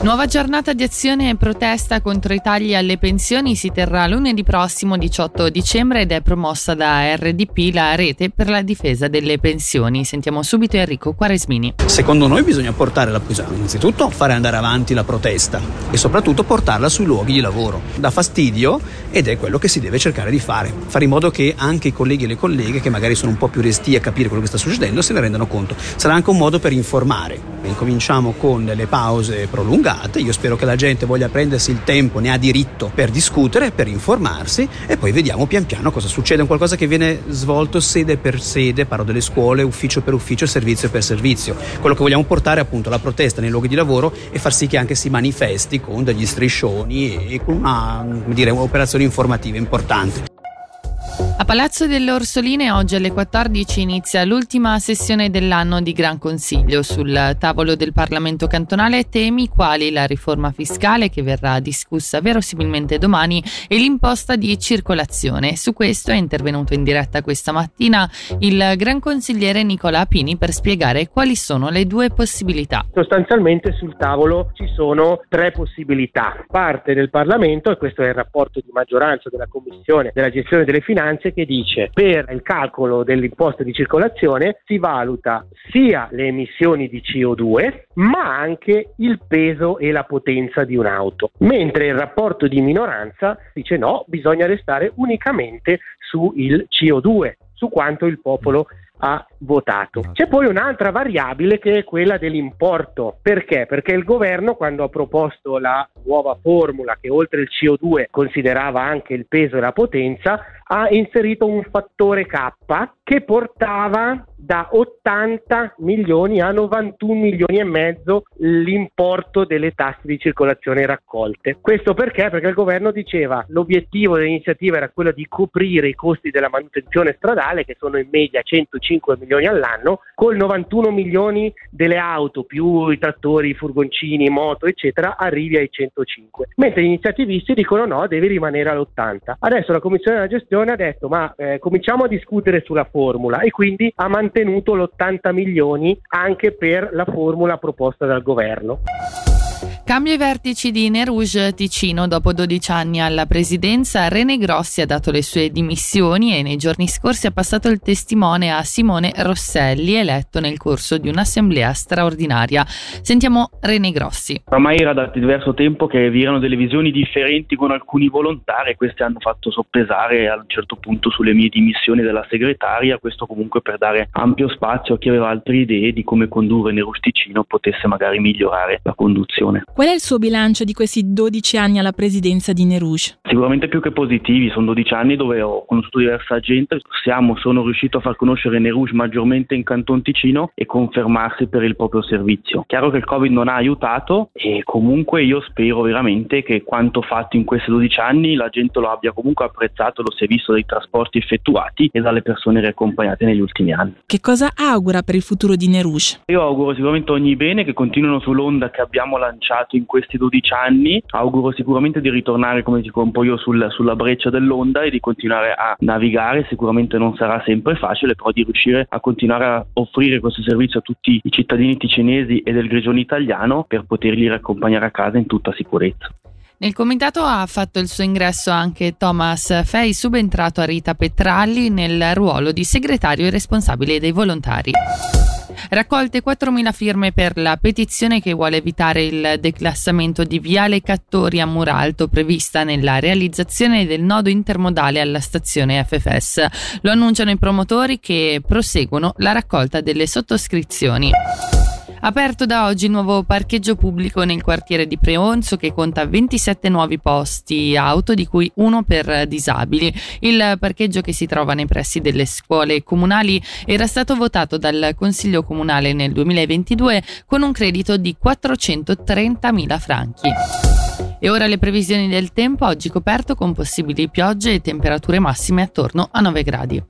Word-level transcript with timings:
Nuova 0.00 0.26
giornata 0.26 0.74
di 0.74 0.84
azione 0.84 1.28
e 1.28 1.34
protesta 1.34 2.00
contro 2.00 2.32
i 2.32 2.40
tagli 2.40 2.72
alle 2.72 2.98
pensioni 2.98 3.56
si 3.56 3.72
terrà 3.72 4.06
lunedì 4.06 4.44
prossimo 4.44 4.96
18 4.96 5.48
dicembre 5.48 6.02
ed 6.02 6.12
è 6.12 6.20
promossa 6.20 6.74
da 6.74 7.16
RDP, 7.16 7.74
la 7.74 7.96
rete 7.96 8.30
per 8.30 8.48
la 8.48 8.62
difesa 8.62 9.08
delle 9.08 9.40
pensioni. 9.40 10.04
Sentiamo 10.04 10.44
subito 10.44 10.76
Enrico 10.76 11.14
Quaresmini. 11.14 11.74
Secondo 11.84 12.28
noi 12.28 12.44
bisogna 12.44 12.72
portare 12.72 13.10
la 13.10 13.20
innanzitutto 13.52 14.08
fare 14.08 14.34
andare 14.34 14.56
avanti 14.56 14.94
la 14.94 15.02
protesta 15.02 15.60
e 15.90 15.96
soprattutto 15.96 16.44
portarla 16.44 16.88
sui 16.88 17.04
luoghi 17.04 17.32
di 17.32 17.40
lavoro. 17.40 17.80
Dà 17.96 18.12
fastidio 18.12 18.80
ed 19.10 19.26
è 19.26 19.36
quello 19.36 19.58
che 19.58 19.66
si 19.66 19.80
deve 19.80 19.98
cercare 19.98 20.30
di 20.30 20.38
fare, 20.38 20.72
fare 20.86 21.04
in 21.04 21.10
modo 21.10 21.32
che 21.32 21.54
anche 21.56 21.88
i 21.88 21.92
colleghi 21.92 22.22
e 22.22 22.28
le 22.28 22.36
colleghe 22.36 22.80
che 22.80 22.88
magari 22.88 23.16
sono 23.16 23.32
un 23.32 23.36
po' 23.36 23.48
più 23.48 23.60
resti 23.60 23.96
a 23.96 24.00
capire 24.00 24.28
quello 24.28 24.44
che 24.44 24.48
sta 24.48 24.58
succedendo 24.58 25.02
se 25.02 25.12
ne 25.12 25.18
rendano 25.18 25.48
conto. 25.48 25.74
Sarà 25.96 26.14
anche 26.14 26.30
un 26.30 26.36
modo 26.36 26.60
per 26.60 26.70
informare. 26.70 27.56
Incominciamo 27.64 28.34
con 28.38 28.64
le 28.64 28.86
pause 28.86 29.48
prolungate 29.50 29.87
allungate. 29.88 30.20
Io 30.20 30.32
spero 30.32 30.56
che 30.56 30.64
la 30.64 30.76
gente 30.76 31.06
voglia 31.06 31.28
prendersi 31.28 31.70
il 31.70 31.82
tempo, 31.84 32.18
ne 32.18 32.30
ha 32.30 32.36
diritto 32.36 32.90
per 32.94 33.10
discutere, 33.10 33.70
per 33.70 33.88
informarsi 33.88 34.68
e 34.86 34.96
poi 34.96 35.12
vediamo 35.12 35.46
pian 35.46 35.66
piano 35.66 35.90
cosa 35.90 36.08
succede. 36.08 36.42
È 36.42 36.46
qualcosa 36.46 36.76
che 36.76 36.86
viene 36.86 37.22
svolto 37.28 37.80
sede 37.80 38.16
per 38.16 38.40
sede, 38.40 38.86
parlo 38.86 39.04
delle 39.04 39.20
scuole, 39.20 39.62
ufficio 39.62 40.02
per 40.02 40.14
ufficio, 40.14 40.46
servizio 40.46 40.90
per 40.90 41.02
servizio. 41.02 41.56
Quello 41.80 41.94
che 41.94 42.02
vogliamo 42.02 42.24
portare 42.24 42.60
è 42.60 42.62
appunto 42.62 42.90
la 42.90 42.98
protesta 42.98 43.40
nei 43.40 43.50
luoghi 43.50 43.68
di 43.68 43.74
lavoro 43.74 44.12
e 44.30 44.38
far 44.38 44.52
sì 44.52 44.66
che 44.66 44.76
anche 44.76 44.94
si 44.94 45.08
manifesti 45.08 45.80
con 45.80 46.04
degli 46.04 46.26
striscioni 46.26 47.32
e 47.32 47.40
con 47.44 47.56
una, 47.56 48.04
dire, 48.26 48.50
un'operazione 48.50 49.04
informativa 49.04 49.56
importante. 49.56 50.37
A 51.40 51.44
Palazzo 51.44 51.86
delle 51.86 52.10
Orsoline 52.10 52.72
oggi 52.72 52.96
alle 52.96 53.12
14 53.12 53.80
inizia 53.80 54.24
l'ultima 54.24 54.76
sessione 54.80 55.30
dell'anno 55.30 55.80
di 55.80 55.92
Gran 55.92 56.18
Consiglio. 56.18 56.82
Sul 56.82 57.36
tavolo 57.38 57.76
del 57.76 57.92
Parlamento 57.92 58.48
cantonale 58.48 59.08
temi 59.08 59.46
quali 59.48 59.92
la 59.92 60.04
riforma 60.04 60.50
fiscale 60.50 61.08
che 61.10 61.22
verrà 61.22 61.60
discussa 61.60 62.20
verosimilmente 62.20 62.98
domani 62.98 63.40
e 63.68 63.76
l'imposta 63.76 64.34
di 64.34 64.58
circolazione. 64.58 65.54
Su 65.54 65.72
questo 65.72 66.10
è 66.10 66.16
intervenuto 66.16 66.74
in 66.74 66.82
diretta 66.82 67.22
questa 67.22 67.52
mattina 67.52 68.10
il 68.40 68.74
Gran 68.76 68.98
Consigliere 68.98 69.62
Nicola 69.62 70.00
Apini 70.00 70.36
per 70.36 70.50
spiegare 70.50 71.06
quali 71.06 71.36
sono 71.36 71.68
le 71.70 71.86
due 71.86 72.10
possibilità. 72.10 72.84
Sostanzialmente 72.92 73.72
sul 73.74 73.94
tavolo 73.96 74.50
ci 74.54 74.66
sono 74.74 75.22
tre 75.28 75.52
possibilità. 75.52 76.44
Parte 76.48 76.94
del 76.94 77.10
Parlamento, 77.10 77.70
e 77.70 77.76
questo 77.76 78.02
è 78.02 78.08
il 78.08 78.14
rapporto 78.14 78.58
di 78.58 78.72
maggioranza 78.72 79.30
della 79.30 79.46
Commissione 79.46 80.10
della 80.12 80.30
gestione 80.30 80.64
delle 80.64 80.80
finanze, 80.80 81.26
che 81.32 81.44
dice 81.44 81.90
per 81.92 82.26
il 82.30 82.42
calcolo 82.42 83.04
dell'imposta 83.04 83.62
di 83.62 83.72
circolazione 83.72 84.60
si 84.64 84.78
valuta 84.78 85.46
sia 85.70 86.08
le 86.10 86.26
emissioni 86.26 86.88
di 86.88 87.02
CO2 87.02 87.84
ma 87.94 88.38
anche 88.38 88.92
il 88.96 89.20
peso 89.26 89.78
e 89.78 89.90
la 89.90 90.04
potenza 90.04 90.64
di 90.64 90.76
un'auto, 90.76 91.30
mentre 91.38 91.86
il 91.86 91.94
rapporto 91.94 92.46
di 92.46 92.60
minoranza 92.60 93.38
dice 93.52 93.76
no, 93.76 94.04
bisogna 94.06 94.46
restare 94.46 94.92
unicamente 94.96 95.80
sul 95.98 96.66
CO2, 96.68 97.32
su 97.54 97.68
quanto 97.68 98.06
il 98.06 98.20
popolo 98.20 98.68
ha 98.98 99.26
votato. 99.38 100.02
C'è 100.12 100.26
poi 100.28 100.46
un'altra 100.46 100.90
variabile 100.90 101.58
che 101.58 101.78
è 101.78 101.84
quella 101.84 102.18
dell'importo. 102.18 103.18
Perché? 103.22 103.66
Perché 103.66 103.92
il 103.92 104.04
governo 104.04 104.54
quando 104.54 104.84
ha 104.84 104.88
proposto 104.88 105.58
la 105.58 105.88
nuova 106.04 106.36
formula 106.40 106.96
che 107.00 107.10
oltre 107.10 107.42
il 107.42 107.48
CO2 107.50 108.06
considerava 108.10 108.82
anche 108.82 109.14
il 109.14 109.26
peso 109.26 109.56
e 109.56 109.60
la 109.60 109.72
potenza, 109.72 110.44
ha 110.64 110.88
inserito 110.90 111.46
un 111.46 111.62
fattore 111.70 112.26
K 112.26 112.52
che 113.08 113.22
portava 113.22 114.22
da 114.36 114.68
80 114.70 115.74
milioni 115.78 116.40
a 116.40 116.52
91 116.52 117.14
milioni 117.14 117.58
e 117.58 117.64
mezzo 117.64 118.22
l'importo 118.36 119.44
delle 119.44 119.72
tasse 119.72 120.02
di 120.02 120.18
circolazione 120.18 120.86
raccolte. 120.86 121.56
Questo 121.60 121.92
perché? 121.92 122.30
Perché 122.30 122.46
il 122.46 122.54
governo 122.54 122.92
diceva 122.92 123.44
l'obiettivo 123.48 124.16
dell'iniziativa 124.16 124.76
era 124.76 124.90
quello 124.90 125.10
di 125.10 125.26
coprire 125.26 125.88
i 125.88 125.94
costi 125.94 126.30
della 126.30 126.48
manutenzione 126.50 127.14
stradale 127.16 127.64
che 127.64 127.76
sono 127.78 127.98
in 127.98 128.08
media 128.10 128.42
105 128.42 129.16
milioni 129.18 129.46
all'anno, 129.46 130.00
con 130.14 130.36
91 130.36 130.90
milioni 130.90 131.52
delle 131.70 131.96
auto 131.96 132.44
più 132.44 132.90
i 132.90 132.98
trattori, 132.98 133.50
i 133.50 133.54
furgoncini, 133.54 134.28
moto 134.28 134.66
eccetera 134.66 135.16
arrivi 135.16 135.56
ai 135.56 135.68
105. 135.70 136.50
Mentre 136.56 136.82
gli 136.82 136.86
iniziativisti 136.86 137.54
dicono 137.54 137.86
no, 137.86 138.06
devi 138.06 138.28
rimanere 138.28 138.70
all'80. 138.70 139.36
Adesso 139.38 139.72
la 139.72 139.80
Commissione 139.80 140.18
della 140.18 140.28
gestione 140.28 140.72
ha 140.72 140.76
detto 140.76 141.08
ma 141.08 141.34
eh, 141.36 141.58
cominciamo 141.58 142.04
a 142.04 142.08
discutere 142.08 142.62
sulla 142.64 142.84
formula 142.98 143.42
e 143.42 143.50
quindi 143.50 143.92
ha 143.94 144.08
mantenuto 144.08 144.74
l'80 144.74 145.32
milioni 145.32 145.96
anche 146.08 146.50
per 146.50 146.90
la 146.92 147.04
formula 147.04 147.56
proposta 147.56 148.06
dal 148.06 148.22
governo. 148.22 148.80
Cambio 149.88 150.12
i 150.12 150.18
vertici 150.18 150.70
di 150.70 150.90
Nerouge 150.90 151.54
Ticino. 151.54 152.06
Dopo 152.06 152.34
12 152.34 152.70
anni 152.70 153.00
alla 153.00 153.24
presidenza, 153.24 154.08
René 154.08 154.36
Grossi 154.36 154.82
ha 154.82 154.86
dato 154.86 155.10
le 155.10 155.22
sue 155.22 155.48
dimissioni 155.48 156.36
e 156.36 156.42
nei 156.42 156.58
giorni 156.58 156.86
scorsi 156.86 157.26
ha 157.26 157.30
passato 157.30 157.70
il 157.70 157.80
testimone 157.80 158.52
a 158.52 158.62
Simone 158.64 159.14
Rosselli, 159.16 159.94
eletto 159.94 160.40
nel 160.40 160.58
corso 160.58 160.98
di 160.98 161.08
un'assemblea 161.08 161.72
straordinaria. 161.72 162.64
Sentiamo 162.66 163.48
René 163.62 163.90
Grossi. 163.90 164.38
Ormai 164.50 164.76
era 164.76 164.92
da 164.92 165.06
diverso 165.06 165.54
tempo 165.54 165.86
che 165.86 166.10
vi 166.10 166.20
erano 166.20 166.38
delle 166.38 166.56
visioni 166.56 166.90
differenti 166.90 167.56
con 167.56 167.70
alcuni 167.70 168.10
volontari 168.10 168.72
e 168.72 168.76
questi 168.76 169.02
hanno 169.02 169.20
fatto 169.20 169.50
soppesare 169.50 170.28
a 170.28 170.34
un 170.34 170.48
certo 170.48 170.76
punto 170.76 171.08
sulle 171.08 171.32
mie 171.32 171.48
dimissioni 171.48 172.02
della 172.02 172.26
segretaria, 172.28 172.98
questo 172.98 173.24
comunque 173.24 173.62
per 173.62 173.78
dare 173.78 174.10
ampio 174.12 174.50
spazio 174.50 174.96
a 174.96 174.98
chi 174.98 175.08
aveva 175.08 175.30
altre 175.30 175.56
idee 175.56 175.94
di 175.94 176.04
come 176.04 176.28
condurre 176.28 176.72
Nerouge 176.72 177.00
Ticino 177.00 177.44
potesse 177.44 177.86
magari 177.86 178.18
migliorare 178.18 178.80
la 178.82 178.92
conduzione. 178.92 179.64
Qual 179.78 179.90
è 179.90 179.92
il 179.92 180.00
suo 180.00 180.18
bilancio 180.18 180.64
di 180.64 180.72
questi 180.72 181.12
12 181.12 181.56
anni 181.56 181.78
alla 181.78 181.92
presidenza 181.92 182.52
di 182.52 182.64
Nerouge? 182.64 183.20
Sicuramente 183.22 183.68
più 183.68 183.80
che 183.80 183.92
positivi, 183.92 184.50
sono 184.50 184.66
12 184.74 184.92
anni 184.92 185.14
dove 185.14 185.40
ho 185.40 185.64
conosciuto 185.66 186.00
diversa 186.00 186.40
gente, 186.40 186.80
Siamo, 187.04 187.36
sono 187.36 187.62
riuscito 187.62 187.98
a 187.98 188.00
far 188.00 188.16
conoscere 188.16 188.58
Nerouge 188.58 188.92
maggiormente 188.92 189.54
in 189.54 189.62
Canton 189.62 190.02
Ticino 190.02 190.50
e 190.56 190.66
confermarsi 190.66 191.46
per 191.46 191.62
il 191.62 191.76
proprio 191.76 192.02
servizio. 192.02 192.64
Chiaro 192.66 192.90
che 192.90 192.96
il 192.96 193.04
Covid 193.04 193.30
non 193.30 193.46
ha 193.46 193.54
aiutato 193.54 194.30
e 194.32 194.62
comunque 194.64 195.22
io 195.22 195.40
spero 195.42 195.82
veramente 195.82 196.42
che 196.42 196.64
quanto 196.64 197.00
fatto 197.00 197.36
in 197.36 197.44
questi 197.44 197.70
12 197.70 198.00
anni 198.00 198.34
la 198.34 198.48
gente 198.48 198.80
lo 198.80 198.90
abbia 198.90 199.12
comunque 199.12 199.44
apprezzato, 199.44 200.02
lo 200.02 200.10
si 200.10 200.24
è 200.24 200.26
visto 200.26 200.50
dai 200.50 200.64
trasporti 200.66 201.18
effettuati 201.18 201.88
e 201.92 202.00
dalle 202.00 202.22
persone 202.22 202.58
riaccompagnate 202.58 203.24
negli 203.24 203.40
ultimi 203.40 203.72
anni. 203.72 203.94
Che 204.04 204.20
cosa 204.20 204.50
augura 204.56 205.02
per 205.02 205.14
il 205.14 205.22
futuro 205.22 205.54
di 205.54 205.68
Nerouge? 205.68 206.22
Io 206.26 206.42
auguro 206.42 206.74
sicuramente 206.74 207.12
ogni 207.12 207.36
bene 207.36 207.62
che 207.62 207.74
continuino 207.74 208.18
sull'onda 208.18 208.70
che 208.70 208.80
abbiamo 208.80 209.18
lanciato 209.18 209.67
fatto 209.68 209.76
in 209.76 209.84
questi 209.84 210.16
12 210.16 210.52
anni. 210.54 211.02
Auguro 211.10 211.52
sicuramente 211.52 212.00
di 212.00 212.10
ritornare, 212.10 212.62
come 212.62 212.80
dico 212.80 213.02
un 213.02 213.10
po' 213.10 213.22
io, 213.22 213.36
sul, 213.36 213.68
sulla 213.70 213.94
breccia 213.94 214.30
dell'onda 214.30 214.82
e 214.82 214.90
di 214.90 214.98
continuare 214.98 215.52
a 215.52 215.76
navigare. 215.80 216.46
Sicuramente 216.48 216.96
non 216.96 217.14
sarà 217.14 217.42
sempre 217.44 217.76
facile, 217.76 218.14
però 218.14 218.30
di 218.32 218.42
riuscire 218.42 218.86
a 218.88 219.00
continuare 219.00 219.44
a 219.44 219.66
offrire 219.74 220.20
questo 220.20 220.42
servizio 220.42 220.78
a 220.78 220.82
tutti 220.82 221.20
i 221.22 221.30
cittadini 221.30 221.76
ticinesi 221.76 222.40
e 222.40 222.52
del 222.52 222.66
grigione 222.66 223.00
italiano 223.00 223.64
per 223.68 223.84
poterli 223.86 224.26
raccompagnare 224.26 224.86
a 224.86 224.90
casa 224.90 225.18
in 225.18 225.26
tutta 225.26 225.52
sicurezza. 225.52 226.08
Nel 226.60 226.72
comitato 226.72 227.20
ha 227.20 227.46
fatto 227.46 227.78
il 227.78 227.86
suo 227.86 228.02
ingresso 228.02 228.50
anche 228.50 228.96
Thomas 228.96 229.62
Fei, 229.64 229.92
subentrato 229.94 230.60
a 230.60 230.64
Rita 230.64 230.94
Petralli 230.94 231.70
nel 231.70 232.14
ruolo 232.14 232.50
di 232.50 232.64
segretario 232.64 233.26
e 233.26 233.30
responsabile 233.30 234.00
dei 234.00 234.10
volontari. 234.10 234.72
Raccolte 235.70 236.22
4.000 236.24 236.72
firme 236.72 237.12
per 237.12 237.36
la 237.36 237.56
petizione 237.56 238.20
che 238.20 238.32
vuole 238.32 238.56
evitare 238.58 239.04
il 239.04 239.36
declassamento 239.40 240.24
di 240.24 240.38
Viale 240.38 240.80
Cattori 240.80 241.40
a 241.40 241.46
Muralto 241.46 242.08
prevista 242.08 242.64
nella 242.64 242.98
realizzazione 242.98 243.86
del 243.86 244.02
nodo 244.02 244.28
intermodale 244.28 245.00
alla 245.00 245.20
stazione 245.20 245.84
FFS. 245.84 246.46
Lo 246.82 246.90
annunciano 246.90 247.30
i 247.30 247.38
promotori 247.38 248.00
che 248.00 248.42
proseguono 248.46 249.14
la 249.18 249.32
raccolta 249.32 249.80
delle 249.80 250.06
sottoscrizioni. 250.06 251.10
Aperto 252.00 252.46
da 252.46 252.66
oggi 252.66 252.84
il 252.84 252.92
nuovo 252.92 253.24
parcheggio 253.24 253.74
pubblico 253.74 254.22
nel 254.22 254.42
quartiere 254.42 254.86
di 254.86 254.98
Preonzo 254.98 255.56
che 255.56 255.72
conta 255.72 256.06
27 256.06 256.68
nuovi 256.68 257.00
posti 257.00 257.76
auto, 257.76 258.14
di 258.14 258.24
cui 258.26 258.50
uno 258.56 258.84
per 258.84 259.26
disabili. 259.26 259.92
Il 260.20 260.56
parcheggio 260.60 261.00
che 261.00 261.12
si 261.12 261.26
trova 261.26 261.54
nei 261.54 261.66
pressi 261.66 262.00
delle 262.00 262.24
scuole 262.24 262.84
comunali 262.84 263.42
era 263.66 263.86
stato 263.86 264.14
votato 264.14 264.58
dal 264.58 264.92
Consiglio 264.96 265.42
Comunale 265.42 265.92
nel 265.92 266.12
2022 266.12 267.02
con 267.26 267.42
un 267.42 267.50
credito 267.50 267.96
di 267.96 268.16
430.000 268.22 269.78
franchi. 269.78 270.30
E 271.20 271.28
ora 271.28 271.48
le 271.48 271.58
previsioni 271.58 272.06
del 272.06 272.32
tempo, 272.32 272.64
oggi 272.64 272.90
coperto 272.90 273.34
con 273.34 273.52
possibili 273.52 274.08
piogge 274.08 274.52
e 274.52 274.60
temperature 274.60 275.18
massime 275.18 275.62
attorno 275.62 276.08
a 276.12 276.20
9 276.20 276.42
gradi. 276.44 276.82